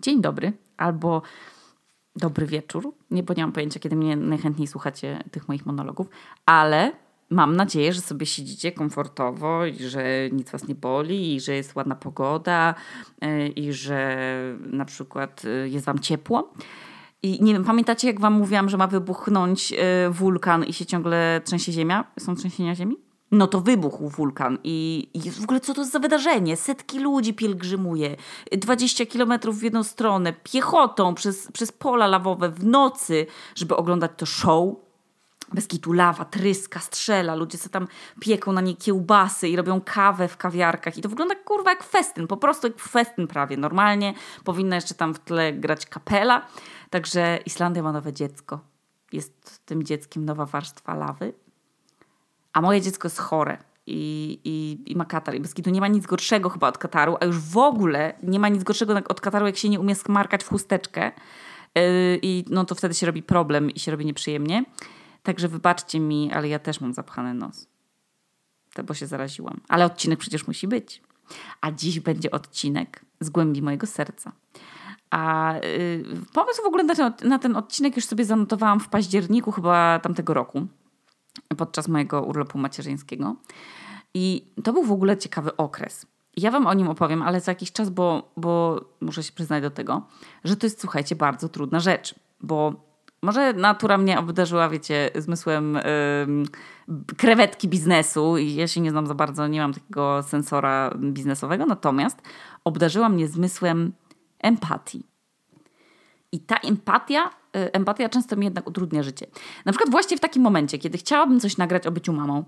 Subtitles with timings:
[0.00, 1.22] dzień dobry albo
[2.16, 2.94] dobry wieczór.
[3.10, 6.08] Nie, bo nie mam pojęcia, kiedy mnie najchętniej słuchacie tych moich monologów,
[6.46, 6.92] ale
[7.30, 11.74] mam nadzieję, że sobie siedzicie komfortowo i że nic was nie boli i że jest
[11.74, 12.74] ładna pogoda
[13.22, 14.16] yy, i że
[14.60, 16.52] na przykład yy, jest wam ciepło.
[17.22, 19.78] I nie wiem, pamiętacie jak wam mówiłam, że ma wybuchnąć yy,
[20.10, 22.04] wulkan i się ciągle trzęsie ziemia?
[22.18, 22.96] Są trzęsienia ziemi?
[23.30, 26.56] No to wybuchł wulkan i, i w ogóle co to za wydarzenie?
[26.56, 28.16] Setki ludzi pielgrzymuje,
[28.52, 34.26] 20 kilometrów w jedną stronę, piechotą przez, przez pola lawowe w nocy, żeby oglądać to
[34.26, 34.74] show.
[35.52, 37.88] Bez kitu lawa, tryska, strzela, ludzie sobie tam
[38.20, 42.26] pieką na nie kiełbasy i robią kawę w kawiarkach i to wygląda kurwa jak festyn,
[42.26, 43.56] po prostu jak festyn prawie.
[43.56, 44.14] Normalnie
[44.44, 46.46] powinna jeszcze tam w tle grać kapela,
[46.90, 48.60] także Islandia ma nowe dziecko.
[49.12, 51.32] Jest tym dzieckiem nowa warstwa lawy
[52.58, 55.34] a moje dziecko jest chore i, i, i ma katar.
[55.34, 58.38] I bez kitu nie ma nic gorszego chyba od kataru, a już w ogóle nie
[58.38, 61.12] ma nic gorszego od kataru, jak się nie umie smarkać w chusteczkę.
[61.74, 61.82] Yy,
[62.22, 64.64] I no to wtedy się robi problem i się robi nieprzyjemnie.
[65.22, 67.66] Także wybaczcie mi, ale ja też mam zapchany nos.
[68.74, 69.60] To bo się zaraziłam.
[69.68, 71.02] Ale odcinek przecież musi być.
[71.60, 74.32] A dziś będzie odcinek z głębi mojego serca.
[75.10, 79.52] A yy, pomysł w ogóle na ten, na ten odcinek już sobie zanotowałam w październiku
[79.52, 80.66] chyba tamtego roku
[81.56, 83.36] podczas mojego urlopu macierzyńskiego.
[84.14, 86.06] I to był w ogóle ciekawy okres.
[86.36, 89.70] Ja wam o nim opowiem, ale za jakiś czas, bo, bo muszę się przyznać do
[89.70, 90.02] tego,
[90.44, 92.88] że to jest, słuchajcie, bardzo trudna rzecz, bo
[93.22, 95.74] może natura mnie obdarzyła, wiecie, zmysłem
[96.88, 101.66] yy, krewetki biznesu i ja się nie znam za bardzo, nie mam takiego sensora biznesowego,
[101.66, 102.22] natomiast
[102.64, 103.92] obdarzyła mnie zmysłem
[104.38, 105.04] empatii.
[106.32, 109.26] I ta empatia Y, empatia często mi jednak utrudnia życie.
[109.64, 112.44] Na przykład właśnie w takim momencie, kiedy chciałabym coś nagrać o byciu mamą,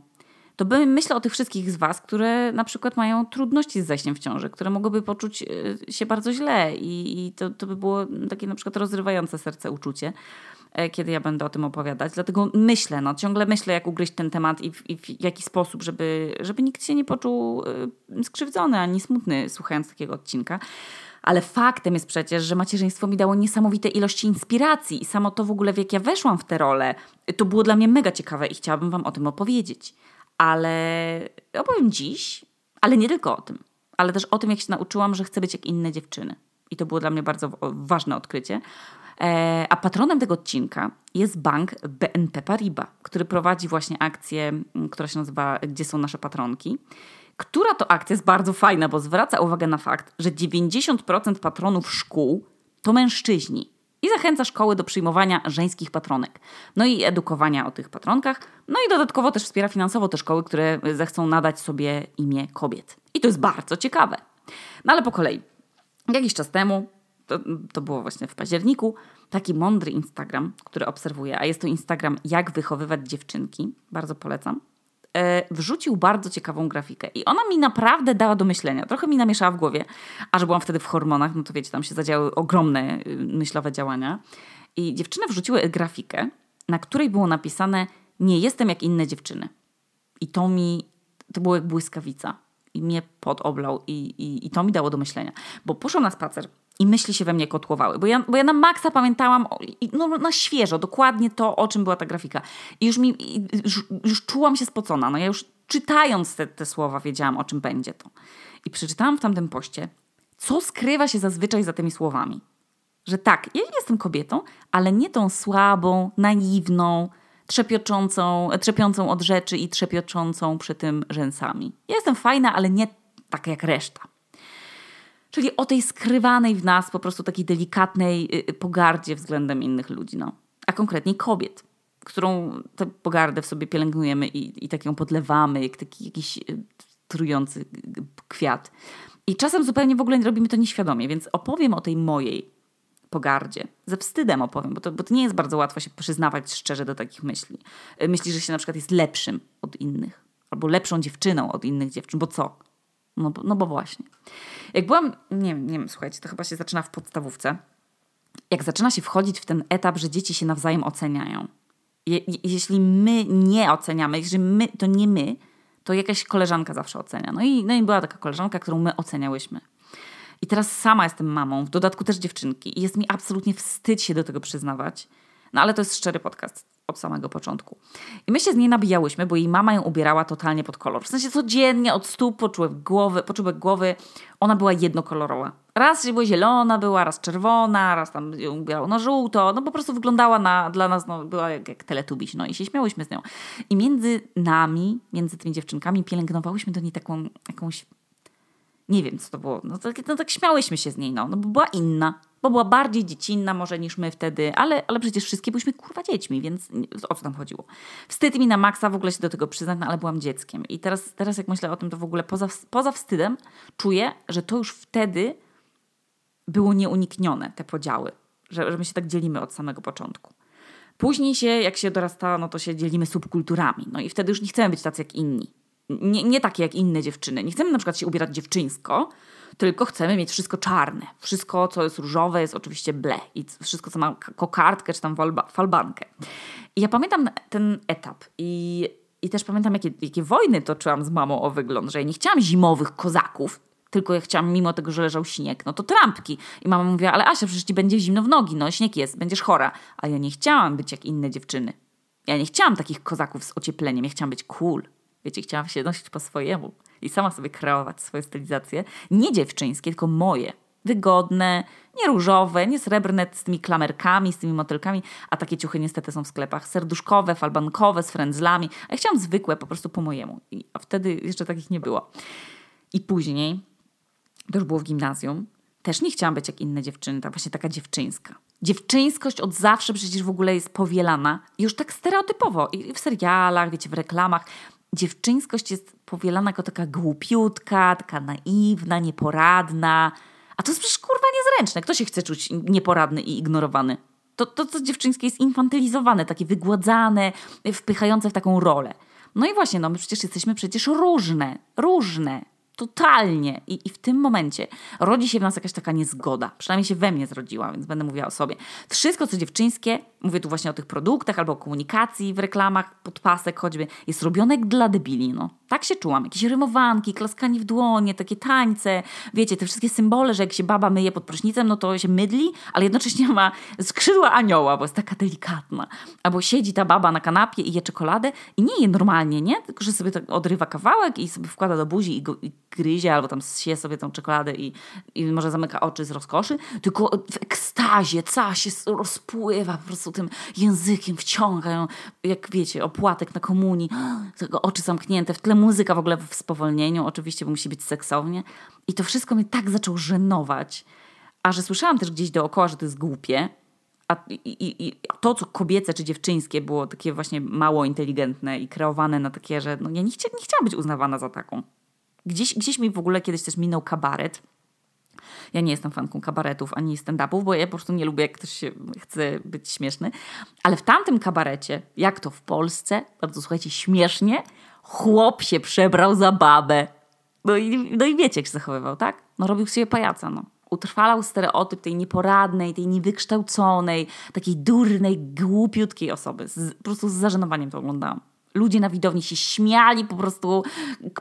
[0.57, 4.15] to bym myślę o tych wszystkich z Was, które na przykład mają trudności z zajściem
[4.15, 8.07] w ciąży, które mogłyby poczuć y, się bardzo źle i, i to, to by było
[8.31, 10.13] takie na przykład rozrywające serce uczucie,
[10.73, 12.13] e, kiedy ja będę o tym opowiadać.
[12.13, 15.83] Dlatego myślę, no ciągle myślę, jak ugryźć ten temat i w, i w jaki sposób,
[15.83, 17.65] żeby, żeby nikt się nie poczuł
[18.19, 20.59] y, skrzywdzony ani smutny słuchając takiego odcinka.
[21.23, 25.51] Ale faktem jest przecież, że macierzyństwo mi dało niesamowite ilości inspiracji i samo to w
[25.51, 26.95] ogóle, w jak ja weszłam w tę rolę,
[27.37, 29.95] to było dla mnie mega ciekawe i chciałabym Wam o tym opowiedzieć.
[30.39, 31.29] Ale
[31.59, 32.45] opowiem dziś,
[32.81, 33.59] ale nie tylko o tym,
[33.97, 36.37] ale też o tym, jak się nauczyłam, że chcę być jak inne dziewczyny.
[36.71, 38.61] I to było dla mnie bardzo ważne odkrycie.
[39.21, 44.53] E, a patronem tego odcinka jest bank BNP Paribas, który prowadzi właśnie akcję,
[44.91, 46.79] która się nazywa Gdzie są nasze patronki
[47.41, 52.45] która to akcja jest bardzo fajna, bo zwraca uwagę na fakt, że 90% patronów szkół
[52.83, 53.71] to mężczyźni
[54.03, 56.41] i zachęca szkoły do przyjmowania żeńskich patronek.
[56.77, 58.41] No i edukowania o tych patronkach.
[58.69, 62.97] No i dodatkowo też wspiera finansowo te szkoły, które zechcą nadać sobie imię kobiet.
[63.15, 64.17] I to jest bardzo ciekawe.
[64.85, 65.43] No ale po kolei.
[66.13, 66.89] Jakiś czas temu,
[67.27, 67.39] to,
[67.73, 68.95] to było właśnie w październiku,
[69.31, 73.75] taki mądry Instagram, który obserwuję, a jest to Instagram Jak wychowywać dziewczynki.
[73.93, 74.61] Bardzo polecam.
[75.17, 77.09] E, wrzucił bardzo ciekawą grafikę.
[77.15, 78.87] I ona mi naprawdę dała do myślenia.
[78.87, 79.85] Trochę mi namieszała w głowie,
[80.33, 83.73] a że byłam wtedy w hormonach, no to wiecie, tam się zadziały ogromne y, myślowe
[83.73, 84.19] działania.
[84.77, 86.29] I dziewczyny wrzuciły grafikę,
[86.69, 87.87] na której było napisane:
[88.21, 89.49] Nie jestem jak inne dziewczyny.
[90.21, 90.89] I to mi,
[91.33, 92.37] to było jak błyskawica.
[92.75, 95.33] I mnie podoblał, i, i, i to mi dało do myślenia.
[95.67, 96.49] Bo poszłam na spacer
[96.79, 97.99] i myśli się we mnie kotłowały.
[97.99, 99.47] Bo ja, bo ja na maksa pamiętałam,
[99.93, 102.43] no, na świeżo, dokładnie to, o czym była ta grafika.
[102.81, 103.17] I już, mi,
[103.65, 105.11] już, już czułam się spocona.
[105.11, 108.11] No ja już czytając te, te słowa wiedziałam, o czym będzie to.
[108.67, 109.89] I przeczytałam w tamtym poście,
[110.37, 112.41] co skrywa się zazwyczaj za tymi słowami.
[113.07, 114.41] Że tak, ja jestem kobietą,
[114.73, 117.09] ale nie tą słabą, naiwną,
[117.51, 121.73] trzepioczącą, trzepiącą od rzeczy i trzepioczącą przy tym rzęsami.
[121.89, 122.87] Ja jestem fajna, ale nie
[123.31, 124.01] taka jak reszta.
[125.31, 129.91] Czyli o tej skrywanej w nas po prostu takiej delikatnej y, y, pogardzie względem innych
[129.91, 130.33] ludzi, no.
[130.67, 131.65] a konkretnie kobiet,
[132.05, 136.43] którą tę pogardę w sobie pielęgnujemy i, i tak ją podlewamy, jak taki jakiś y,
[137.09, 137.65] trujący
[138.29, 138.71] kwiat.
[139.27, 142.60] I czasem zupełnie w ogóle robimy to nieświadomie, więc opowiem o tej mojej
[143.11, 143.69] pogardzie.
[143.87, 146.95] Ze wstydem opowiem, bo to, bo to nie jest bardzo łatwo się przyznawać szczerze do
[146.95, 147.59] takich myśli.
[148.09, 152.19] Myśli, że się na przykład jest lepszym od innych, albo lepszą dziewczyną od innych dziewczyn,
[152.19, 152.57] bo co?
[153.17, 154.07] No, no bo właśnie.
[154.75, 157.57] Jak byłam, nie wiem, nie wiem, słuchajcie, to chyba się zaczyna w podstawówce.
[158.51, 161.49] Jak zaczyna się wchodzić w ten etap, że dzieci się nawzajem oceniają.
[162.07, 165.37] Je, jeśli my nie oceniamy, jeżeli my, to nie my,
[165.85, 167.33] to jakaś koleżanka zawsze ocenia.
[167.33, 169.61] No i, no i była taka koleżanka, którą my oceniałyśmy.
[170.43, 172.79] I teraz sama jestem mamą, w dodatku też dziewczynki.
[172.79, 175.09] I jest mi absolutnie wstyd się do tego przyznawać.
[175.53, 177.77] No ale to jest szczery podcast od samego początku.
[178.27, 181.05] I my się z niej nabijałyśmy, bo jej mama ją ubierała totalnie pod kolor.
[181.05, 183.95] W sensie codziennie od stóp po czubek głowy, po czubek głowy
[184.41, 185.53] ona była jednokolorowa.
[185.75, 189.53] Raz była zielona, była raz czerwona, raz tam ją ubierał na żółto.
[189.53, 192.65] No po prostu wyglądała na, dla nas, no, była jak, jak teletubiś, no i się
[192.65, 193.21] śmiałyśmy z nią.
[193.71, 197.87] I między nami, między tymi dziewczynkami pielęgnowałyśmy do niej taką jakąś,
[198.91, 201.37] nie wiem co to było, no tak, no, tak śmiałyśmy się z niej, no, no
[201.37, 202.21] bo była inna.
[202.43, 206.41] Bo była bardziej dziecinna może niż my wtedy, ale, ale przecież wszystkie byliśmy kurwa dziećmi,
[206.41, 206.69] więc
[207.09, 207.65] o co tam chodziło?
[208.09, 210.67] Wstyd mi na maksa w ogóle się do tego przyznać, no ale byłam dzieckiem.
[210.67, 213.37] I teraz, teraz jak myślę o tym, to w ogóle poza, poza wstydem
[213.77, 215.35] czuję, że to już wtedy
[216.49, 218.13] było nieuniknione, te podziały,
[218.51, 220.35] że, że my się tak dzielimy od samego początku.
[220.99, 223.87] Później się, jak się dorasta, no to się dzielimy subkulturami.
[223.93, 225.60] No i wtedy już nie chcemy być tacy jak inni.
[226.01, 227.45] Nie, nie takie jak inne dziewczyny.
[227.45, 229.09] Nie chcemy na przykład się ubierać dziewczyńsko,
[229.57, 231.07] tylko chcemy mieć wszystko czarne.
[231.19, 233.21] Wszystko, co jest różowe, jest oczywiście ble.
[233.35, 235.17] I wszystko, co ma kokardkę czy tam
[235.53, 236.05] falbankę.
[236.77, 238.89] I ja pamiętam ten etap i,
[239.23, 242.41] i też pamiętam, jakie, jakie wojny toczyłam z mamą o wygląd, że ja nie chciałam
[242.41, 243.61] zimowych kozaków,
[243.91, 246.39] tylko ja chciałam, mimo tego, że leżał śnieg, no to trampki.
[246.63, 249.41] I mama mówiła, ale Asia, przecież ci będzie zimno w nogi, no śnieg jest, będziesz
[249.41, 249.73] chora.
[249.97, 251.73] A ja nie chciałam być jak inne dziewczyny.
[252.27, 254.83] Ja nie chciałam takich kozaków z ociepleniem, ja chciałam być cool.
[255.25, 256.73] Wiecie, chciałam się nosić po swojemu
[257.03, 258.85] i sama sobie kreować swoje stylizacje.
[259.11, 260.53] Nie dziewczyńskie, tylko moje.
[260.85, 261.65] Wygodne,
[261.99, 266.25] nie różowe, nie srebrne z tymi klamerkami, z tymi motylkami, a takie ciuchy niestety są
[266.25, 268.71] w sklepach serduszkowe, falbankowe, z frędzlami.
[268.89, 270.41] A ja chciałam zwykłe, po prostu po mojemu.
[270.51, 272.11] I, a wtedy jeszcze takich nie było.
[272.93, 273.61] I później
[274.53, 275.47] to już było w gimnazjum,
[275.83, 278.35] też nie chciałam być jak inne dziewczyny, ta właśnie taka dziewczyńska.
[278.63, 283.91] Dziewczyńskość od zawsze przecież w ogóle jest powielana, już tak stereotypowo, i w serialach, wiecie,
[283.91, 284.47] w reklamach.
[284.95, 290.13] Dziewczyńskość jest powielana jako taka głupiutka, taka naiwna, nieporadna.
[290.57, 291.81] A to jest przecież kurwa niezręczne.
[291.81, 293.97] Kto się chce czuć nieporadny i ignorowany?
[294.37, 297.33] To, to co dziewczyńskie jest infantylizowane, takie wygładzane,
[297.73, 298.95] wpychające w taką rolę.
[299.35, 302.45] No i właśnie, no my przecież jesteśmy przecież różne, różne.
[302.81, 303.61] Totalnie.
[303.67, 304.67] I, I w tym momencie
[305.01, 306.51] rodzi się w nas jakaś taka niezgoda.
[306.59, 308.57] Przynajmniej się we mnie zrodziła, więc będę mówiła o sobie.
[308.89, 313.61] Wszystko, co dziewczyńskie, mówię tu właśnie o tych produktach albo o komunikacji w reklamach, podpasek
[313.61, 315.33] choćby, jest robione dla debili.
[315.33, 315.51] No.
[315.69, 316.25] Tak się czułam.
[316.25, 319.03] Jakieś rymowanki, klaskanie w dłonie, takie tańce.
[319.35, 322.53] Wiecie, te wszystkie symbole, że jak się baba myje pod prysznicem, no to się mydli,
[322.73, 323.53] ale jednocześnie ma
[323.83, 325.87] skrzydła anioła, bo jest taka delikatna.
[326.23, 329.63] Albo siedzi ta baba na kanapie i je czekoladę i nie je normalnie, nie?
[329.63, 333.15] Tylko, że sobie tak odrywa kawałek i sobie wkłada do buzi i, go, i gryzie,
[333.15, 334.73] albo tam zsie sobie tą czekoladę i,
[335.15, 340.31] i może zamyka oczy z rozkoszy, tylko w ekstazie cała się rozpływa po prostu tym
[340.57, 341.87] językiem, wciąga ją,
[342.25, 343.91] jak wiecie, opłatek na komunii,
[344.63, 348.43] oczy zamknięte, w tle muzyka w ogóle w spowolnieniu, oczywiście, bo musi być seksownie.
[348.89, 350.85] I to wszystko mnie tak zaczęło żenować,
[351.43, 353.49] a że słyszałam też gdzieś dookoła, że to jest głupie,
[354.09, 359.19] a i, i, to, co kobiece czy dziewczyńskie było takie właśnie mało inteligentne i kreowane
[359.19, 361.63] na takie, że no ja nie, chcia, nie chciałam być uznawana za taką.
[362.27, 364.43] Gdzieś, gdzieś mi w ogóle kiedyś też minął kabaret.
[365.53, 368.51] Ja nie jestem fanką kabaretów ani stand-upów, bo ja po prostu nie lubię, jak ktoś
[368.51, 368.71] się
[369.01, 370.11] chce być śmieszny.
[370.63, 374.43] Ale w tamtym kabarecie, jak to w Polsce, bardzo słuchajcie, śmiesznie,
[374.83, 376.87] chłop się przebrał za babę.
[377.45, 379.23] No i, no i wiecie, jak się zachowywał, tak?
[379.39, 380.45] No robił sobie pajaca, no.
[380.71, 386.49] Utrwalał stereotyp tej nieporadnej, tej niewykształconej, takiej durnej, głupiutkiej osoby.
[386.49, 388.21] Z, po prostu z zażenowaniem to oglądałam.
[388.55, 390.63] Ludzie na widowni się śmiali, po prostu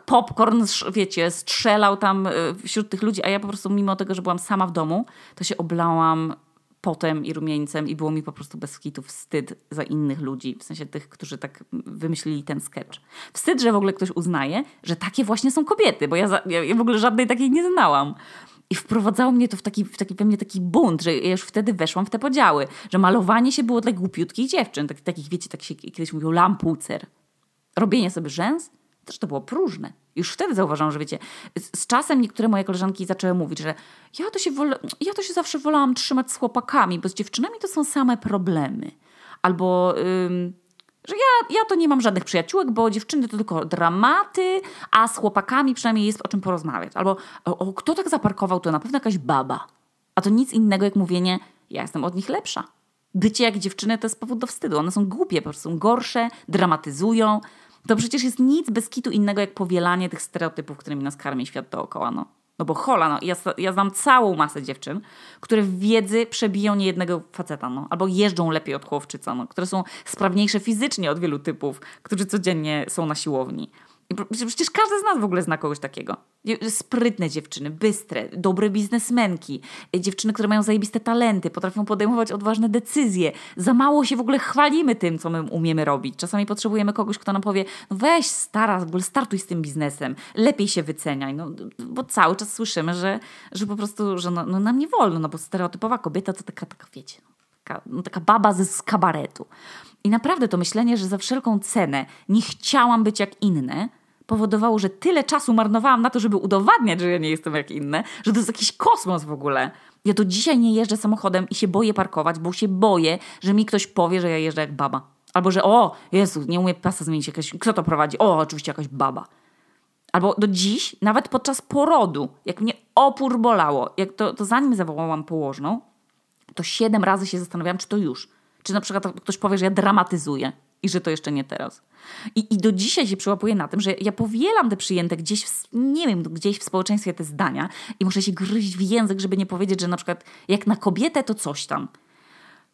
[0.05, 2.31] popcorn, wiecie, strzelał tam y,
[2.63, 5.05] wśród tych ludzi, a ja po prostu mimo tego, że byłam sama w domu,
[5.35, 6.33] to się oblałam
[6.81, 10.63] potem i rumieńcem i było mi po prostu bez kitów wstyd za innych ludzi, w
[10.63, 12.99] sensie tych, którzy tak wymyślili ten sketch.
[13.33, 16.75] Wstyd, że w ogóle ktoś uznaje, że takie właśnie są kobiety, bo ja, za, ja
[16.75, 18.15] w ogóle żadnej takiej nie znałam.
[18.69, 21.41] I wprowadzało mnie to w taki, w taki we mnie taki bunt, że ja już
[21.41, 25.49] wtedy weszłam w te podziały, że malowanie się było dla głupiutkich dziewczyn, tak, takich, wiecie,
[25.49, 27.05] tak się kiedyś mówił lampucer.
[27.75, 28.69] Robienie sobie rzęs
[29.09, 29.93] też to było próżne.
[30.15, 31.19] Już wtedy zauważam, że wiecie,
[31.57, 33.73] z, z, czasem niektóre moje koleżanki zaczęły mówić, że
[34.19, 34.51] ja to, się
[35.01, 38.91] ja to się zawsze wolałam trzymać z chłopakami, bo z dziewczynami to są same problemy.
[39.41, 39.93] Albo
[40.25, 40.53] ym,
[41.07, 45.17] że ja, ja to nie mam żadnych przyjaciółek, bo dziewczyny to tylko dramaty, a z
[45.17, 46.91] chłopakami przynajmniej jest o czym porozmawiać.
[46.95, 49.67] Albo o, kto tak zaparkował, to na pewno jakaś baba.
[50.15, 51.39] A to nic innego jak mówienie,
[51.69, 52.63] ja jestem od nich lepsza.
[53.15, 54.77] Bycie jak dziewczyny to jest powód do wstydu.
[54.77, 57.41] One są głupie, po prostu są gorsze, dramatyzują.
[57.87, 61.69] To przecież jest nic bez kitu innego jak powielanie tych stereotypów, którymi nas karmi świat
[61.69, 62.11] dookoła.
[62.11, 62.25] No.
[62.59, 65.01] No bo hola, no, ja, ja znam całą masę dziewczyn,
[65.39, 69.83] które w wiedzy przebiją niejednego faceta, no, albo jeżdżą lepiej od chłopczyca, no, które są
[70.05, 73.69] sprawniejsze fizycznie od wielu typów, którzy codziennie są na siłowni.
[74.31, 76.17] Przecież każdy z nas w ogóle zna kogoś takiego.
[76.69, 79.61] Sprytne dziewczyny, bystre, dobre biznesmenki,
[79.99, 83.31] dziewczyny, które mają zajebiste talenty, potrafią podejmować odważne decyzje.
[83.57, 86.15] Za mało się w ogóle chwalimy tym, co my umiemy robić.
[86.15, 90.15] Czasami potrzebujemy kogoś, kto nam powie, no weź stara, w ogóle startuj z tym biznesem,
[90.35, 91.33] lepiej się wyceniaj.
[91.33, 93.19] No, bo cały czas słyszymy, że,
[93.51, 96.65] że po prostu, że no, no nam nie wolno, no bo stereotypowa kobieta to taka,
[96.65, 99.45] taka wiecie, no, taka, no, taka baba ze z kabaretu.
[100.03, 103.89] I naprawdę to myślenie, że za wszelką cenę nie chciałam być jak inne,
[104.29, 108.03] powodowało, że tyle czasu marnowałam na to, żeby udowadniać, że ja nie jestem jak inne,
[108.23, 109.71] że to jest jakiś kosmos w ogóle.
[110.05, 113.65] Ja do dzisiaj nie jeżdżę samochodem i się boję parkować, bo się boję, że mi
[113.65, 115.01] ktoś powie, że ja jeżdżę jak baba.
[115.33, 118.17] Albo że o, Jezu, nie umie pasa zmienić, jakaś, kto to prowadzi?
[118.17, 119.25] O, oczywiście jakaś baba.
[120.13, 125.23] Albo do dziś, nawet podczas porodu, jak mnie opór bolało, jak to, to zanim zawołałam
[125.23, 125.81] położną,
[126.55, 128.29] to siedem razy się zastanawiałam, czy to już.
[128.63, 130.51] Czy na przykład ktoś powie, że ja dramatyzuję
[130.83, 131.81] i że to jeszcze nie teraz.
[132.35, 135.67] I, I do dzisiaj się przyłapuję na tym, że ja powielam te przyjęte gdzieś, w,
[135.73, 137.69] nie wiem, gdzieś w społeczeństwie te zdania
[137.99, 141.23] i muszę się gryźć w język, żeby nie powiedzieć, że na przykład jak na kobietę
[141.23, 141.87] to coś tam.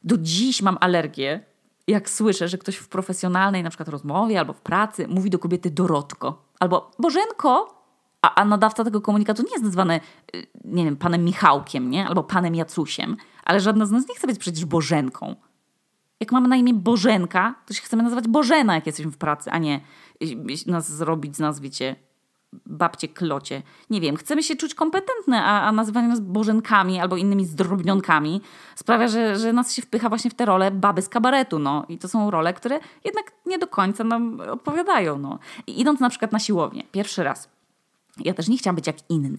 [0.03, 1.45] Do dziś mam alergię,
[1.87, 5.71] jak słyszę, że ktoś w profesjonalnej na przykład rozmowie albo w pracy mówi do kobiety
[5.71, 7.81] Dorotko albo Bożenko,
[8.21, 9.99] a, a nadawca tego komunikatu nie jest nazwany,
[10.35, 12.07] y, nie wiem, panem Michałkiem, nie?
[12.07, 15.35] Albo panem Jacusiem, ale żadna z nas nie chce być przecież Bożenką
[16.19, 19.57] jak mamy na imię Bożenka, to się chcemy nazywać Bożena, jak jesteśmy w pracy, a
[19.57, 19.79] nie
[20.65, 21.95] nas zrobić z nas, wiecie,
[22.65, 23.61] babcie klocie.
[23.89, 28.41] Nie wiem, chcemy się czuć kompetentne, a, a nazywanie nas Bożenkami albo innymi zdrobnionkami
[28.75, 31.85] sprawia, że, że nas się wpycha właśnie w te role baby z kabaretu, no.
[31.89, 35.39] I to są role, które jednak nie do końca nam odpowiadają, no.
[35.67, 37.49] Idąc na przykład na siłownię, pierwszy raz,
[38.17, 39.37] ja też nie chciałam być jak inne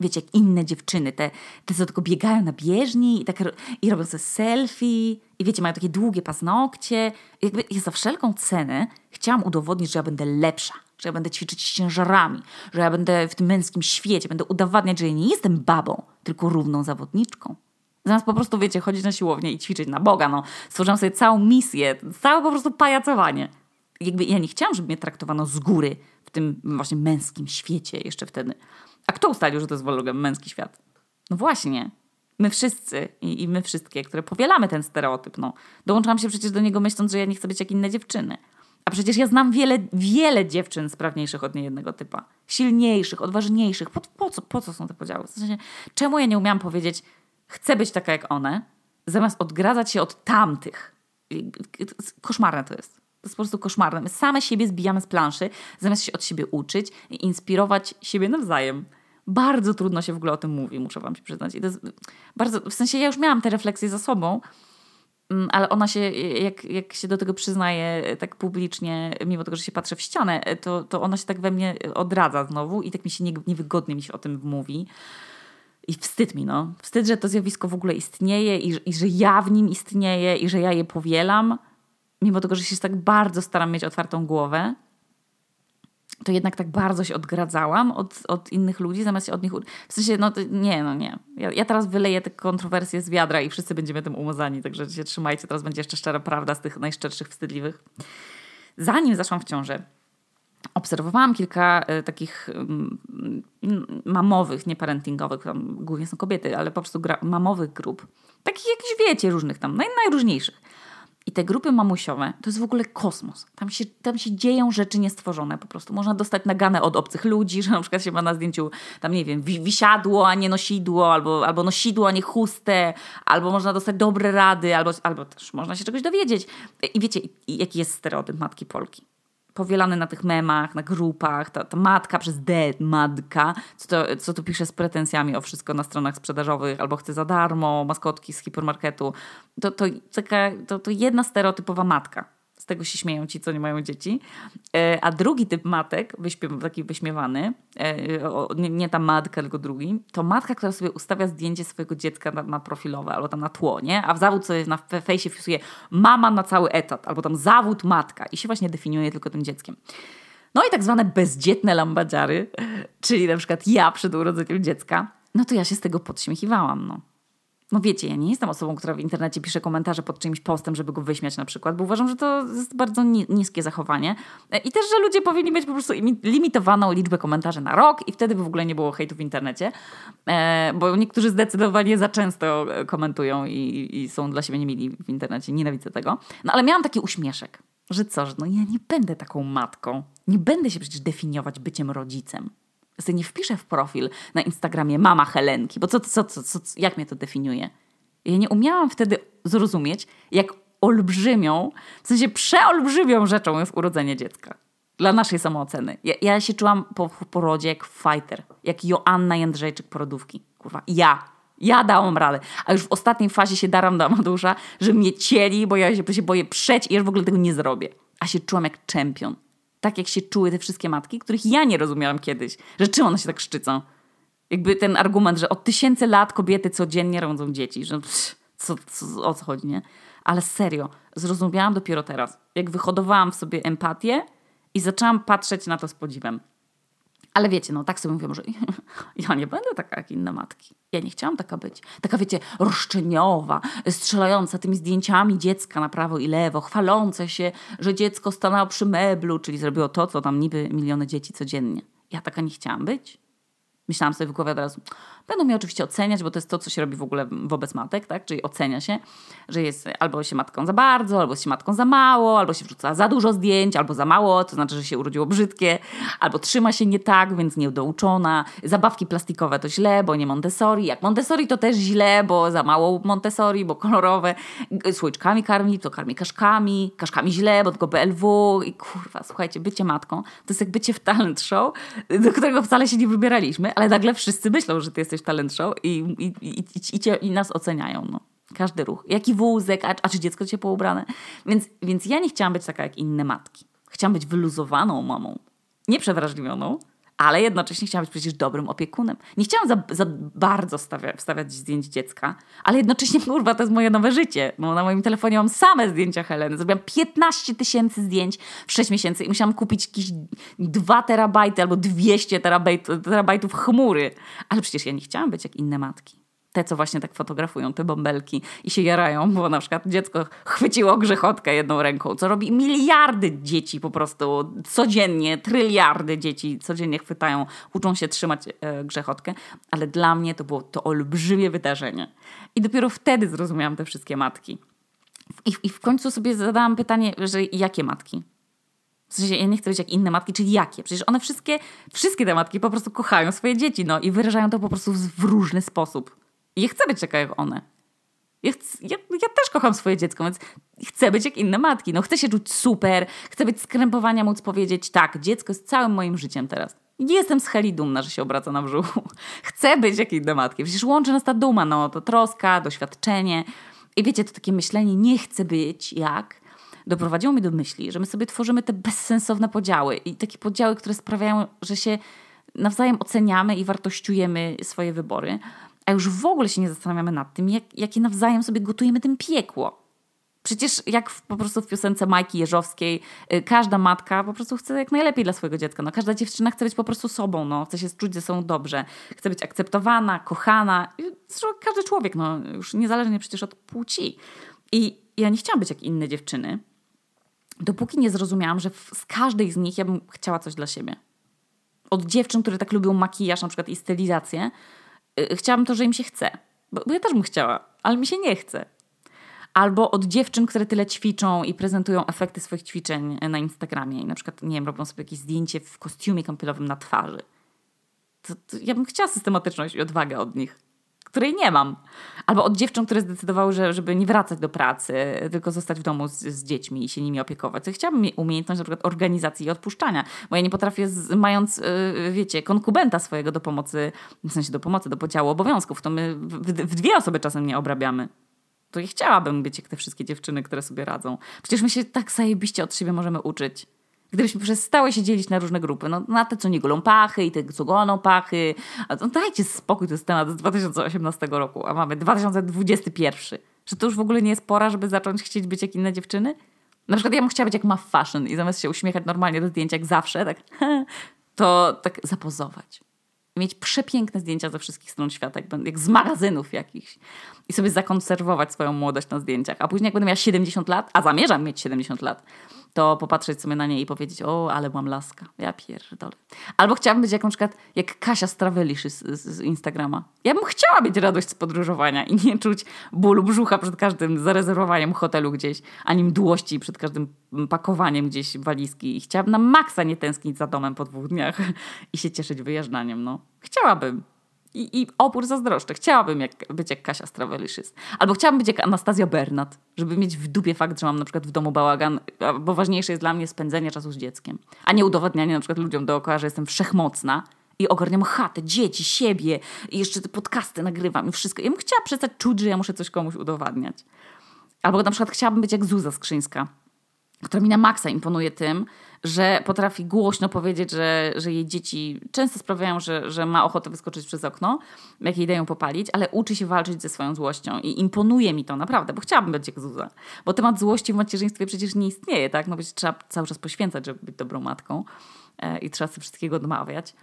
[0.00, 1.30] wiecie, jak inne dziewczyny, te,
[1.64, 3.42] te co tylko biegają na bieżni i, tak,
[3.82, 7.12] i robią sobie selfie i wiecie, mają takie długie paznokcie.
[7.42, 11.70] Jakby ja za wszelką cenę chciałam udowodnić, że ja będę lepsza, że ja będę ćwiczyć
[11.70, 16.02] ciężarami, że ja będę w tym męskim świecie, będę udowadniać, że ja nie jestem babą,
[16.24, 17.54] tylko równą zawodniczką.
[18.04, 20.42] Zamiast po prostu, wiecie, chodzić na siłownię i ćwiczyć na Boga, no.
[20.68, 23.48] Stworzyłam sobie całą misję, całe po prostu pajacowanie.
[24.00, 28.26] Jakby ja nie chciałam, żeby mnie traktowano z góry w tym właśnie męskim świecie jeszcze
[28.26, 28.54] wtedy.
[29.08, 30.78] A kto ustalił, że to jest w ogóle męski świat?
[31.30, 31.90] No właśnie.
[32.38, 35.52] My wszyscy i, i my wszystkie, które powielamy ten stereotyp, no.
[35.86, 38.38] Dołączam się przecież do niego myśląc, że ja nie chcę być jak inne dziewczyny.
[38.84, 42.24] A przecież ja znam wiele, wiele dziewczyn sprawniejszych od niejednego typa.
[42.46, 43.90] Silniejszych, odważniejszych.
[43.90, 45.26] Po, po, co, po co są te podziały?
[45.26, 45.56] W sensie,
[45.94, 47.02] czemu ja nie umiałam powiedzieć,
[47.46, 48.62] chcę być taka jak one,
[49.06, 50.94] zamiast odgradzać się od tamtych?
[52.20, 52.94] Koszmarne to jest.
[52.94, 54.00] To jest po prostu koszmarne.
[54.00, 58.84] My same siebie zbijamy z planszy, zamiast się od siebie uczyć i inspirować siebie nawzajem
[59.28, 61.52] bardzo trudno się w ogóle o tym mówi, muszę wam się przyznać.
[62.36, 64.40] Bardzo, w sensie ja już miałam te refleksje za sobą,
[65.30, 66.00] mm, ale ona się,
[66.40, 70.40] jak, jak się do tego przyznaje tak publicznie, mimo tego, że się patrzę w ścianę,
[70.60, 73.94] to, to ona się tak we mnie odradza znowu i tak mi się nie, niewygodnie
[73.94, 74.86] mi się o tym mówi.
[75.88, 76.72] I wstyd mi, no.
[76.82, 80.48] Wstyd, że to zjawisko w ogóle istnieje i, i że ja w nim istnieję i
[80.48, 81.58] że ja je powielam,
[82.22, 84.74] mimo tego, że się tak bardzo staram mieć otwartą głowę
[86.24, 89.52] to jednak tak bardzo się odgradzałam od, od innych ludzi, zamiast się od nich...
[89.88, 91.18] W sensie, no nie, no nie.
[91.36, 95.04] Ja, ja, teraz wyleję te kontrowersje z wiadra i wszyscy będziemy tym umazani, także się
[95.04, 97.84] trzymajcie, teraz będzie jeszcze szczera prawda z tych najszczerszych, wstydliwych.
[98.76, 99.82] Zanim zaszłam w ciążę,
[100.74, 102.54] obserwowałam kilka y, takich y,
[104.04, 108.06] mamowych, nie parentingowych, tam głównie są kobiety, ale po prostu gra, mamowych grup.
[108.42, 110.60] Takich jakichś, wiecie, różnych tam, naj, najróżniejszych.
[111.28, 113.46] I te grupy mamusiowe to jest w ogóle kosmos.
[113.54, 115.94] Tam się, tam się dzieją rzeczy niestworzone po prostu.
[115.94, 118.70] Można dostać nagane od obcych ludzi, że na przykład się ma na zdjęciu
[119.00, 122.94] tam, nie wiem, wisiadło, a nie nosidło, albo, albo nosidło, a nie chustę,
[123.24, 126.46] albo można dostać dobre rady, albo, albo też można się czegoś dowiedzieć.
[126.94, 129.02] I wiecie, jaki jest stereotyp matki Polki?
[129.58, 134.34] Powielany na tych memach, na grupach, ta, ta matka przez D, matka, co to, co
[134.34, 138.38] tu pisze z pretensjami o wszystko na stronach sprzedażowych, albo chce za darmo, maskotki z
[138.38, 139.12] hipermarketu.
[139.60, 139.84] To, to,
[140.14, 144.20] taka, to, to jedna stereotypowa matka tego się śmieją ci, co nie mają dzieci.
[144.76, 146.16] E, a drugi typ matek,
[146.62, 147.96] taki wyśmiewany, e,
[148.56, 152.60] nie ta matka, tylko drugi, to matka, która sobie ustawia zdjęcie swojego dziecka na, na
[152.60, 154.02] profilowe albo tam na tło, nie?
[154.02, 155.58] A w zawód sobie na fejsie wpisuje
[155.90, 159.76] mama na cały etat albo tam zawód matka i się właśnie definiuje tylko tym dzieckiem.
[160.54, 162.50] No i tak zwane bezdzietne lambadziary,
[163.00, 167.00] czyli na przykład ja przed urodzeniem dziecka, no to ja się z tego podśmiechiwałam, no
[167.72, 170.92] no wiecie, ja nie jestem osobą, która w internecie pisze komentarze pod czyimś postem, żeby
[170.92, 174.16] go wyśmiać na przykład, bo uważam, że to jest bardzo niskie zachowanie.
[174.64, 178.34] I też, że ludzie powinni mieć po prostu limitowaną liczbę komentarzy na rok i wtedy
[178.34, 179.72] by w ogóle nie było hejtu w internecie,
[180.26, 185.52] e, bo niektórzy zdecydowanie za często komentują i, i są dla siebie niemili w internecie.
[185.52, 186.18] Nienawidzę tego.
[186.44, 187.62] No ale miałam taki uśmieszek.
[187.90, 190.02] że co, że no ja nie będę taką matką.
[190.28, 192.50] Nie będę się przecież definiować byciem rodzicem.
[193.00, 196.96] Sobie nie wpiszę w profil na Instagramie mama Helenki, bo co, co, co, co, jak
[196.96, 197.70] mnie to definiuje?
[198.24, 201.70] Ja nie umiałam wtedy zrozumieć, jak olbrzymią,
[202.02, 204.54] w sensie przeolbrzymią rzeczą jest urodzenie dziecka.
[204.98, 205.96] Dla naszej samooceny.
[206.04, 210.42] Ja, ja się czułam po porodzie jak fighter, jak Joanna Jędrzejczyk porodówki.
[210.58, 211.24] Kurwa, ja.
[211.60, 212.40] Ja dałam radę.
[212.66, 216.14] A już w ostatniej fazie się daram do Amadusza, że mnie cieli, bo ja się,
[216.14, 217.88] się boję przeć i już w ogóle tego nie zrobię.
[218.20, 219.36] A się czułam jak czempion.
[219.80, 222.56] Tak jak się czuły te wszystkie matki, których ja nie rozumiałam kiedyś.
[222.80, 223.80] Że czym one się tak szczycą?
[224.50, 227.84] Jakby ten argument, że od tysięcy lat kobiety codziennie rodzą dzieci.
[227.84, 229.82] Że psz, co, co, o co chodzi, nie?
[230.24, 232.38] Ale serio, zrozumiałam dopiero teraz.
[232.54, 234.26] Jak wyhodowałam w sobie empatię
[234.74, 236.40] i zaczęłam patrzeć na to z podziwem.
[237.34, 238.42] Ale wiecie, no tak sobie mówię, że
[239.28, 240.74] ja nie będę taka jak inne matki.
[240.92, 241.82] Ja nie chciałam taka być.
[242.00, 248.32] Taka, wiecie, roszczeniowa, strzelająca tymi zdjęciami dziecka na prawo i lewo, chwalące się, że dziecko
[248.32, 251.82] stanęło przy meblu, czyli zrobiło to, co tam niby miliony dzieci codziennie.
[252.12, 253.27] Ja taka nie chciałam być.
[253.88, 254.80] Myślałam sobie w głowie od razu,
[255.28, 258.06] będą mnie oczywiście oceniać, bo to jest to, co się robi w ogóle wobec matek,
[258.06, 258.24] tak?
[258.24, 258.98] Czyli ocenia się,
[259.48, 262.94] że jest albo się matką za bardzo, albo się matką za mało, albo się wrzuca
[262.94, 265.78] za dużo zdjęć, albo za mało, to znaczy, że się urodziło brzydkie,
[266.20, 268.44] albo trzyma się nie tak, więc niedouczona.
[268.62, 270.86] Zabawki plastikowe to źle, bo nie Montessori.
[270.86, 274.34] Jak Montessori to też źle, bo za mało Montessori, bo kolorowe.
[274.92, 276.92] Słoiczkami karmi, to karmi kaszkami.
[276.96, 278.62] Kaszkami źle, bo tylko BLW.
[278.62, 281.72] I kurwa, słuchajcie, bycie matką to jest jak bycie w talent show,
[282.20, 285.74] do którego wcale się nie wybieraliśmy, ale nagle wszyscy myślą, że ty jesteś talent show
[285.82, 288.06] i, i, i, i, cię, i nas oceniają.
[288.10, 288.20] No.
[288.54, 289.04] Każdy ruch.
[289.08, 291.04] Jaki wózek, a, a czy dziecko ciepło ubrane.
[291.46, 293.64] Więc, więc ja nie chciałam być taka jak inne matki.
[293.90, 295.38] Chciałam być wyluzowaną mamą.
[295.88, 296.78] Nie przewrażliwioną,
[297.18, 299.16] ale jednocześnie chciałam być przecież dobrym opiekunem.
[299.36, 302.34] Nie chciałam za, za bardzo stawia, wstawiać zdjęć dziecka,
[302.64, 304.52] ale jednocześnie, kurwa, to jest moje nowe życie.
[304.58, 306.56] Bo na moim telefonie mam same zdjęcia Heleny.
[306.56, 310.06] Zrobiłam 15 tysięcy zdjęć w 6 miesięcy i musiałam kupić jakieś
[310.58, 314.10] 2 terabajty albo 200 terabajtów, terabajtów chmury.
[314.48, 316.27] Ale przecież ja nie chciałam być jak inne matki
[316.58, 320.96] te, co właśnie tak fotografują, te bąbelki i się jarają, bo na przykład dziecko chwyciło
[320.96, 327.94] grzechotkę jedną ręką, co robi miliardy dzieci po prostu codziennie, tryliardy dzieci codziennie chwytają, uczą
[327.94, 329.34] się trzymać e, grzechotkę,
[329.70, 332.08] ale dla mnie to było to olbrzymie wydarzenie.
[332.56, 334.58] I dopiero wtedy zrozumiałam te wszystkie matki.
[335.46, 338.22] I, I w końcu sobie zadałam pytanie, że jakie matki?
[339.08, 340.82] W sensie ja nie chcę być jak inne matki, czyli jakie?
[340.82, 341.58] Przecież one wszystkie,
[341.94, 345.24] wszystkie te matki po prostu kochają swoje dzieci, no i wyrażają to po prostu w
[345.24, 346.27] różny sposób.
[346.58, 347.62] Ja chcę być taka jak one.
[348.42, 350.38] Ja, chcę, ja, ja, też kocham swoje dziecko, więc
[350.86, 351.92] chcę być jak inne matki.
[351.92, 356.18] No, chcę się czuć super, chcę być skrępowania, móc powiedzieć tak, dziecko jest całym moim
[356.18, 356.76] życiem teraz.
[356.98, 359.02] Jestem z Heli dumna, że się obraca na brzuchu.
[359.42, 360.64] Chcę być jak inne matki.
[360.64, 363.44] Przecież łączy nas ta duma, no to troska, doświadczenie.
[363.96, 366.40] I wiecie, to takie myślenie, nie chcę być jak,
[366.86, 370.94] doprowadziło mnie do myśli, że my sobie tworzymy te bezsensowne podziały i takie podziały, które
[370.94, 371.98] sprawiają, że się
[372.54, 375.38] nawzajem oceniamy i wartościujemy swoje wybory
[375.88, 379.16] a już w ogóle się nie zastanawiamy nad tym, jak, jakie nawzajem sobie gotujemy tym
[379.16, 379.82] piekło.
[380.42, 383.00] Przecież jak w, po prostu w piosence Majki Jeżowskiej,
[383.32, 385.82] y, każda matka po prostu chce jak najlepiej dla swojego dziecka.
[385.82, 388.84] No, każda dziewczyna chce być po prostu sobą, no, chce się czuć ze sobą dobrze,
[389.16, 390.92] chce być akceptowana, kochana.
[391.28, 394.16] Zresztą każdy człowiek, no, już niezależnie przecież od płci.
[394.72, 396.58] I ja nie chciałam być jak inne dziewczyny,
[397.60, 400.96] dopóki nie zrozumiałam, że z każdej z nich ja bym chciała coś dla siebie.
[401.90, 404.50] Od dziewczyn, które tak lubią makijaż na przykład i stylizację,
[405.36, 406.30] chciałam to, że im się chce.
[406.72, 408.66] Bo, bo ja też bym chciała, ale mi się nie chce.
[409.54, 414.14] Albo od dziewczyn, które tyle ćwiczą i prezentują efekty swoich ćwiczeń na Instagramie i na
[414.14, 417.20] przykład, nie wiem, robią sobie jakieś zdjęcie w kostiumie kąpielowym na twarzy.
[418.22, 420.58] To, to ja bym chciała systematyczność i odwagę od nich
[421.10, 421.76] której nie mam.
[422.26, 424.94] Albo od dziewcząt, które zdecydowały, że, żeby nie wracać do pracy,
[425.32, 427.64] tylko zostać w domu z, z dziećmi i się nimi opiekować.
[427.64, 431.56] To chciałabym mieć umiejętność na przykład organizacji i odpuszczania, bo ja nie potrafię, z, mając,
[431.56, 433.92] yy, wiecie, konkubenta swojego do pomocy,
[434.24, 437.58] w sensie do pomocy, do podziału obowiązków, to my w, w dwie osoby czasem nie
[437.58, 438.08] obrabiamy
[438.70, 441.18] to ja chciałabym być jak te wszystkie dziewczyny, które sobie radzą.
[441.42, 443.66] Przecież my się tak zajebiście od siebie możemy uczyć.
[444.12, 447.30] Gdybyśmy przestały się dzielić na różne grupy, no na te, co nie golą pachy i
[447.30, 448.54] te, co golą pachy,
[448.98, 453.38] to dajcie spokój, to jest temat z 2018 roku, a mamy 2021.
[453.66, 456.34] Że to już w ogóle nie jest pora, żeby zacząć chcieć być jak inne dziewczyny?
[456.88, 459.48] Na przykład ja bym chciała być jak ma fashion i zamiast się uśmiechać normalnie do
[459.48, 460.36] zdjęcia jak zawsze, tak,
[461.36, 462.80] to tak zapozować.
[463.36, 466.98] Mieć przepiękne zdjęcia ze wszystkich stron świata, jak, jak z magazynów jakichś.
[467.48, 469.56] I sobie zakonserwować swoją młodość na zdjęciach.
[469.60, 472.22] A później jak będę miała 70 lat, a zamierzam mieć 70 lat,
[472.72, 476.12] to popatrzeć sobie na nie i powiedzieć, o, ale mam laska, ja pierdolę.
[476.56, 480.04] Albo chciałabym być jak na przykład, jak Kasia z Travelish z, z, z Instagrama.
[480.24, 484.92] Ja bym chciała mieć radość z podróżowania i nie czuć bólu brzucha przed każdym zarezerwowaniem
[484.92, 487.08] hotelu gdzieś, ani mdłości przed każdym
[487.48, 488.96] pakowaniem gdzieś walizki.
[488.96, 491.38] I chciałabym na maksa nie tęsknić za domem po dwóch dniach
[491.92, 493.20] i się cieszyć wyjeżdżaniem, no.
[493.40, 494.02] Chciałabym.
[494.54, 495.74] I, I opór zazdroszczę.
[495.74, 497.74] Chciałabym jak, być jak Kasia Stravelicious.
[497.98, 501.26] Albo chciałabym być jak Anastazja Bernat, żeby mieć w dupie fakt, że mam na przykład
[501.26, 502.00] w domu bałagan,
[502.40, 505.86] bo ważniejsze jest dla mnie spędzenie czasu z dzieckiem, a nie udowadnianie na przykład ludziom
[505.86, 507.22] dookoła, że jestem wszechmocna
[507.58, 511.42] i ogarniam chatę, dzieci, siebie i jeszcze te podcasty nagrywam i wszystko.
[511.42, 513.84] Ja bym chciała przestać czuć, że ja muszę coś komuś udowadniać.
[514.62, 516.48] Albo na przykład chciałabym być jak Zuza Skrzyńska,
[517.24, 518.66] która mi na maksa imponuje tym,
[519.04, 524.06] że potrafi głośno powiedzieć, że, że jej dzieci często sprawiają, że, że ma ochotę wyskoczyć
[524.06, 524.58] przez okno,
[525.00, 528.56] jak jej dają popalić, ale uczy się walczyć ze swoją złością i imponuje mi to
[528.56, 529.90] naprawdę, bo chciałabym być jak Zuza.
[530.24, 532.46] Bo temat złości w macierzyństwie przecież nie istnieje, tak?
[532.46, 534.84] No bo trzeba cały czas poświęcać, żeby być dobrą matką
[535.38, 536.94] e, i trzeba sobie wszystkiego odmawiać.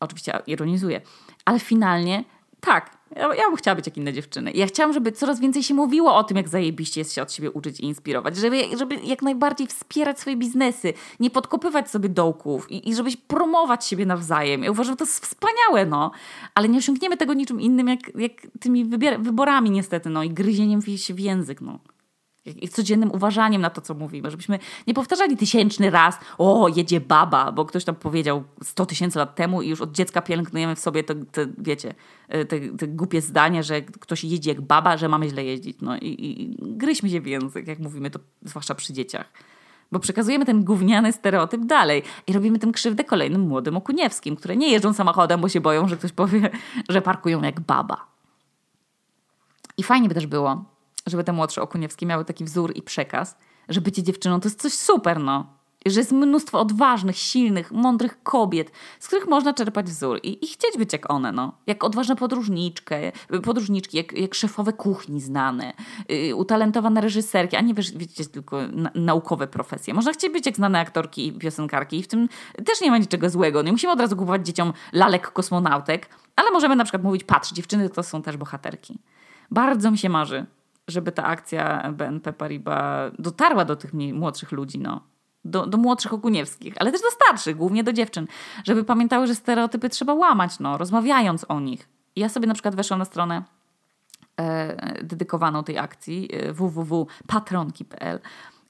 [0.00, 1.00] Oczywiście ironizuję,
[1.44, 2.24] ale finalnie
[2.60, 4.52] tak, ja, ja bym chciała być jak inne dziewczyny.
[4.54, 7.50] Ja chciałam, żeby coraz więcej się mówiło o tym, jak zajebiście jest się od siebie
[7.50, 8.36] uczyć i inspirować.
[8.36, 13.86] Żeby, żeby jak najbardziej wspierać swoje biznesy, nie podkopywać sobie dołków i, i żebyś promować
[13.86, 14.64] siebie nawzajem.
[14.64, 16.10] Ja uważam, że to jest wspaniałe, no.
[16.54, 18.84] Ale nie osiągniemy tego niczym innym, jak, jak tymi
[19.18, 21.78] wyborami niestety, no i gryzieniem się w język, no
[22.70, 27.64] codziennym uważaniem na to, co mówimy, żebyśmy nie powtarzali tysięczny raz, o, jedzie baba, bo
[27.64, 31.14] ktoś tam powiedział 100 tysięcy lat temu i już od dziecka pielęgnujemy w sobie te
[31.58, 31.94] wiecie,
[32.28, 35.76] e, te, te, głupie zdanie, że ktoś jedzie jak baba, że mamy źle jeździć.
[35.80, 39.32] No i, i gryźmy się w język, jak mówimy to, zwłaszcza przy dzieciach.
[39.92, 44.72] Bo przekazujemy ten gówniany stereotyp dalej i robimy tym krzywdę kolejnym młodym okuniewskim, które nie
[44.72, 46.50] jeżdżą samochodem, bo się boją, że ktoś powie,
[46.88, 48.06] że parkują jak baba.
[49.76, 50.64] I fajnie by też było,
[51.08, 53.36] żeby te młodsze Okuniewskie miały taki wzór i przekaz,
[53.68, 55.58] że bycie dziewczyną to jest coś super, no.
[55.86, 60.78] Że jest mnóstwo odważnych, silnych, mądrych kobiet, z których można czerpać wzór i, i chcieć
[60.78, 61.52] być jak one, no.
[61.66, 65.72] Jak odważne podróżniczkę, podróżniczki, jak, jak szefowe kuchni znane,
[66.08, 69.94] yy, utalentowane reżyserki, a nie wiesz, wiecie, tylko na, naukowe profesje.
[69.94, 72.28] Można chcieć być jak znane aktorki i piosenkarki i w tym
[72.64, 73.62] też nie ma niczego złego.
[73.62, 77.90] Nie musimy od razu kupować dzieciom lalek kosmonautek, ale możemy na przykład mówić, patrz, dziewczyny
[77.90, 78.98] to są też bohaterki.
[79.50, 80.46] Bardzo mi się marzy,
[80.88, 85.00] żeby ta akcja BNP Paribas dotarła do tych młodszych ludzi, no.
[85.44, 88.26] Do, do młodszych oguniewskich, ale też do starszych, głównie do dziewczyn,
[88.64, 91.88] żeby pamiętały, że stereotypy trzeba łamać, no, rozmawiając o nich.
[92.16, 93.42] Ja sobie na przykład weszłam na stronę
[94.36, 98.20] e, dedykowaną tej akcji e, www.patronki.pl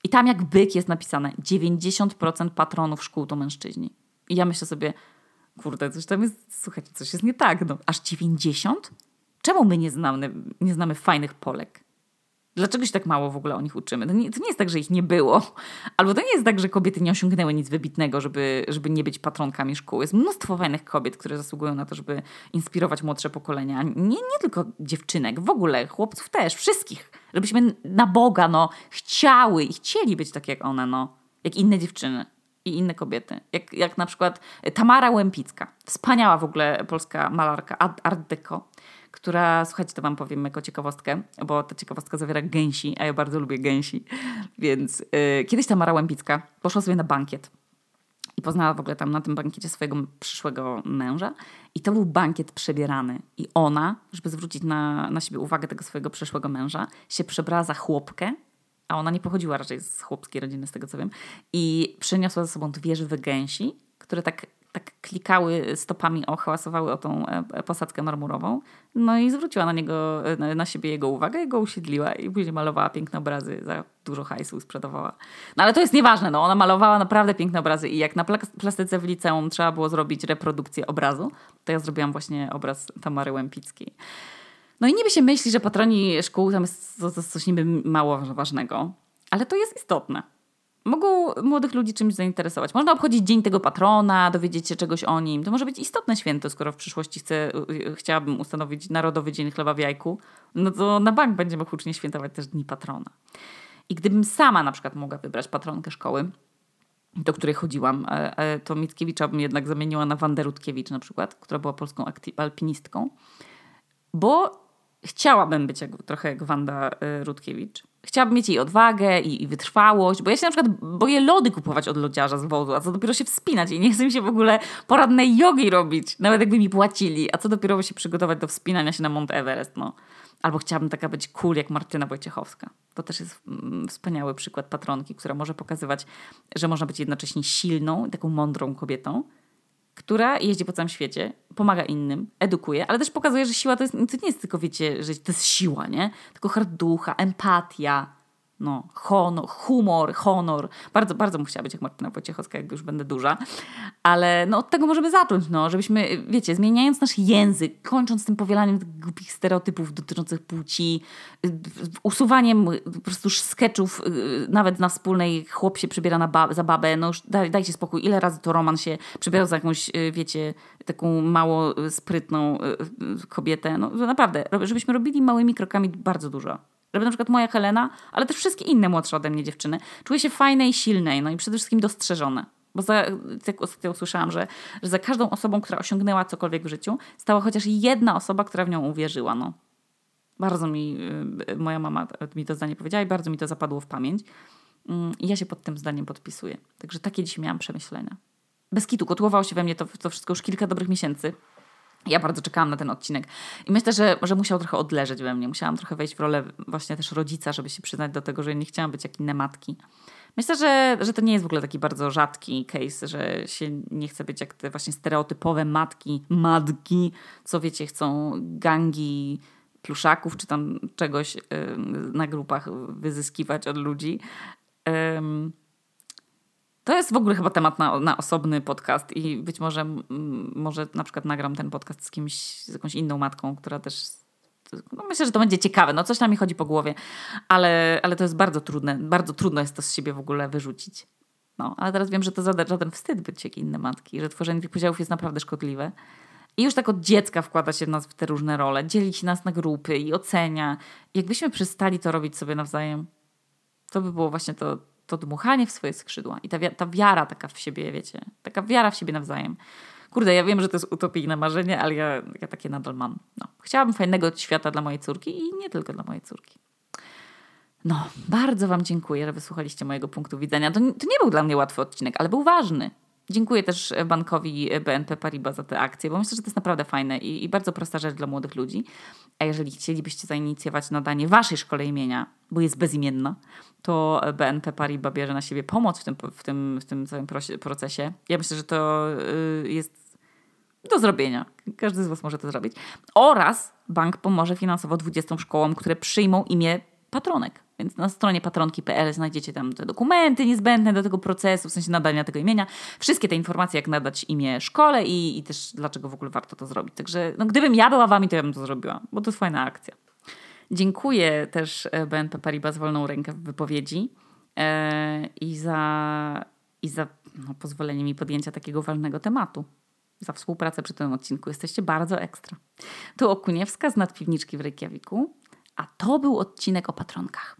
[0.04, 3.94] i tam jak byk jest napisane 90% patronów szkół to mężczyźni.
[4.28, 4.92] I ja myślę sobie,
[5.62, 8.90] kurde, coś tam jest, słuchajcie, coś jest nie tak, no, aż 90?
[9.42, 11.84] Czemu my nie znamy, nie znamy fajnych Polek?
[12.58, 14.06] Dlaczego się tak mało w ogóle o nich uczymy?
[14.06, 15.42] To nie, to nie jest tak, że ich nie było.
[15.96, 19.18] Albo to nie jest tak, że kobiety nie osiągnęły nic wybitnego, żeby, żeby nie być
[19.18, 20.00] patronkami szkół.
[20.00, 23.82] Jest mnóstwo fajnych kobiet, które zasługują na to, żeby inspirować młodsze pokolenia.
[23.82, 27.10] Nie, nie tylko dziewczynek, w ogóle chłopców też, wszystkich.
[27.34, 31.16] Żebyśmy na Boga no, chciały i chcieli być tak jak one, no.
[31.44, 32.26] Jak inne dziewczyny
[32.64, 33.40] i inne kobiety.
[33.52, 34.40] Jak, jak na przykład
[34.74, 35.72] Tamara Łępicka.
[35.84, 38.68] Wspaniała w ogóle polska malarka Art Deco
[39.10, 43.40] która, słuchajcie, to wam powiem jako ciekawostkę, bo ta ciekawostka zawiera gęsi, a ja bardzo
[43.40, 44.04] lubię gęsi.
[44.58, 47.50] Więc yy, kiedyś ta Mara Łębicka poszła sobie na bankiet
[48.36, 51.34] i poznała w ogóle tam na tym bankiecie swojego przyszłego męża.
[51.74, 53.22] I to był bankiet przebierany.
[53.36, 57.74] I ona, żeby zwrócić na, na siebie uwagę tego swojego przyszłego męża, się przebrała za
[57.74, 58.34] chłopkę,
[58.88, 61.10] a ona nie pochodziła raczej z chłopskiej rodziny, z tego co wiem,
[61.52, 66.96] i przyniosła ze sobą dwie żywe gęsi, które tak tak klikały stopami, o, hałasowały o
[66.96, 68.60] tą e, posadzkę marmurową.
[68.94, 72.90] No i zwróciła na niego, e, na siebie jego uwagę, jego usiedliła i później malowała
[72.90, 75.12] piękne obrazy za dużo hajsu sprzedawała.
[75.56, 78.24] No ale to jest nieważne, no ona malowała naprawdę piękne obrazy i jak na
[78.60, 81.30] plastyce w liceum trzeba było zrobić reprodukcję obrazu,
[81.64, 83.94] to ja zrobiłam właśnie obraz Tamary Łępickiej.
[84.80, 88.92] No i niby się myśli, że patroni szkół tam jest coś niby mało ważnego,
[89.30, 90.37] ale to jest istotne
[90.84, 92.74] mogą młodych ludzi czymś zainteresować.
[92.74, 95.44] Można obchodzić Dzień tego patrona, dowiedzieć się czegoś o nim.
[95.44, 97.52] To może być istotne święto, skoro w przyszłości chcę,
[97.94, 100.18] chciałabym ustanowić Narodowy Dzień Chleba w Jajku,
[100.54, 103.10] no to na bank będziemy hucznie świętować też Dni Patrona.
[103.88, 106.30] I gdybym sama na przykład mogła wybrać patronkę szkoły,
[107.16, 111.34] do której chodziłam, e, e, to Mickiewicza bym jednak zamieniła na Wandę Rutkiewicz na przykład,
[111.34, 112.04] która była polską
[112.36, 113.10] alpinistką,
[114.14, 114.60] bo
[115.04, 117.82] chciałabym być jak, trochę jak Wanda y, Rutkiewicz.
[118.06, 121.88] Chciałabym mieć jej odwagę i, i, wytrwałość, bo ja się na przykład boję lody kupować
[121.88, 124.26] od lodziarza z wodu, a co dopiero się wspinać i nie chcę mi się w
[124.28, 128.92] ogóle poradnej jogi robić, nawet jakby mi płacili, a co dopiero się przygotować do wspinania
[128.92, 129.92] się na Mount Everest, no.
[130.42, 132.70] Albo chciałabym taka być cool jak Martyna Wojciechowska.
[132.94, 136.06] To też jest mm, wspaniały przykład patronki, która może pokazywać,
[136.56, 139.22] że można być jednocześnie silną taką mądrą kobietą,
[139.98, 143.92] która jeździ po całym świecie, pomaga innym, edukuje, ale też pokazuje, że siła to, jest,
[143.92, 146.10] to nie jest tylko, wiecie, że to jest siła, nie?
[146.32, 148.12] Tylko harducha, empatia,
[148.60, 150.68] no, honor, humor, honor.
[150.92, 153.38] Bardzo, bardzo bym chciała być jak Martyna Wojciechowska, jak już będę duża.
[154.02, 158.78] Ale no, od tego możemy zacząć, no, żebyśmy, wiecie, zmieniając nasz język, kończąc tym powielaniem
[159.00, 161.02] głupich stereotypów dotyczących płci,
[162.02, 166.96] usuwaniem po prostu sketchów, y, nawet na wspólnej chłop się przybiera na ba za babę,
[166.96, 170.54] no już daj, dajcie spokój, ile razy to Roman się przybierał za jakąś, y, wiecie,
[170.84, 172.58] taką mało y, sprytną
[173.28, 173.78] kobietę.
[173.78, 176.58] No naprawdę, żebyśmy robili małymi krokami bardzo dużo.
[176.94, 180.30] Żeby na przykład moja Helena, ale też wszystkie inne młodsze ode mnie dziewczyny, czuły się
[180.30, 182.46] fajne i silne, no i przede wszystkim dostrzeżone.
[182.74, 183.04] Bo za,
[183.46, 184.46] jak ostatnio usłyszałam, że,
[184.82, 188.68] że za każdą osobą, która osiągnęła cokolwiek w życiu, stała chociaż jedna osoba, która w
[188.68, 189.34] nią uwierzyła.
[189.34, 189.52] No.
[190.38, 190.96] Bardzo mi,
[191.50, 194.22] y, moja mama mi to zdanie powiedziała i bardzo mi to zapadło w pamięć.
[194.88, 196.56] Mm, I ja się pod tym zdaniem podpisuję.
[196.78, 198.16] Także takie dziś miałam przemyślenia.
[198.72, 201.32] Bez kitu, kotłowało się we mnie to, to wszystko już kilka dobrych miesięcy.
[202.06, 203.26] Ja bardzo czekałam na ten odcinek
[203.66, 205.48] i myślę, że, że musiał trochę odleżeć we mnie.
[205.48, 208.64] Musiałam trochę wejść w rolę właśnie też rodzica, żeby się przyznać do tego, że nie
[208.64, 209.76] chciałam być jak inne matki.
[210.36, 214.08] Myślę, że, że to nie jest w ogóle taki bardzo rzadki case, że się nie
[214.08, 217.12] chce być jak te właśnie stereotypowe matki, matki,
[217.44, 219.40] co wiecie, chcą gangi
[219.82, 221.36] pluszaków czy tam czegoś
[222.12, 224.20] na grupach wyzyskiwać od ludzi.
[226.88, 229.86] To jest w ogóle chyba temat na, na osobny podcast i być może,
[230.54, 234.06] może na przykład nagram ten podcast z kimś, z jakąś inną matką, która też
[234.92, 235.92] no myślę, że to będzie ciekawe.
[235.92, 236.94] No coś tam mi chodzi po głowie,
[237.48, 238.98] ale, ale to jest bardzo trudne.
[238.98, 241.06] Bardzo trudno jest to z siebie w ogóle wyrzucić.
[241.58, 244.70] No, ale teraz wiem, że to żaden wstyd być jak inne matki, że tworzenie tych
[244.70, 245.92] podziałów jest naprawdę szkodliwe.
[246.56, 249.26] I już tak od dziecka wkłada się w nas w te różne role, dzieli się
[249.26, 250.76] nas na grupy i ocenia.
[251.14, 253.06] Jakbyśmy przestali to robić sobie nawzajem,
[253.90, 257.48] to by było właśnie to, to dmuchanie w swoje skrzydła i ta, ta wiara taka
[257.48, 259.56] w siebie, wiecie, taka wiara w siebie nawzajem.
[260.10, 263.18] Kurde, ja wiem, że to jest utopijne marzenie, ale ja, ja takie nadal mam.
[263.36, 263.46] No.
[263.60, 266.58] Chciałabym fajnego świata dla mojej córki i nie tylko dla mojej córki.
[267.84, 270.70] No, bardzo Wam dziękuję, że wysłuchaliście mojego punktu widzenia.
[270.70, 272.90] To, to nie był dla mnie łatwy odcinek, ale był ważny.
[273.30, 277.18] Dziękuję też bankowi BNP Paribas za te akcje, bo myślę, że to jest naprawdę fajne
[277.18, 278.84] i, i, bardzo prosta rzecz dla młodych ludzi.
[279.38, 283.34] A jeżeli chcielibyście zainicjować nadanie waszej szkole imienia, bo jest bezimienna,
[283.82, 287.26] to BNP Paribas bierze na siebie pomoc w tym, w tym, w tym całym
[287.60, 288.12] procesie.
[288.28, 289.08] Ja myślę, że to
[289.64, 290.18] y, jest
[290.90, 291.46] do zrobienia.
[291.76, 292.72] Każdy z Was może to zrobić.
[293.14, 297.67] Oraz bank pomoże finansowo 20 szkołom, które przyjmą imię patronek.
[297.78, 302.24] Więc na stronie patronki.pl znajdziecie tam te dokumenty niezbędne do tego procesu, w sensie nadania
[302.24, 302.66] tego imienia.
[302.98, 306.66] Wszystkie te informacje, jak nadać imię szkole i, i też dlaczego w ogóle warto to
[306.66, 306.94] zrobić.
[306.94, 309.64] Także no, gdybym ja była wami, to ja bym to zrobiła, bo to jest fajna
[309.64, 309.94] akcja.
[310.70, 314.12] Dziękuję też e, BNP Paribas wolną rękę w wypowiedzi
[314.58, 316.44] e, i za,
[316.82, 317.06] i za
[317.48, 319.64] no, pozwolenie mi podjęcia takiego ważnego tematu.
[320.20, 321.50] Za współpracę przy tym odcinku.
[321.50, 322.56] Jesteście bardzo ekstra.
[323.16, 325.34] Tu Okuniewska z nadpiwniczki w Reykjaviku,
[325.76, 327.57] a to był odcinek o patronkach.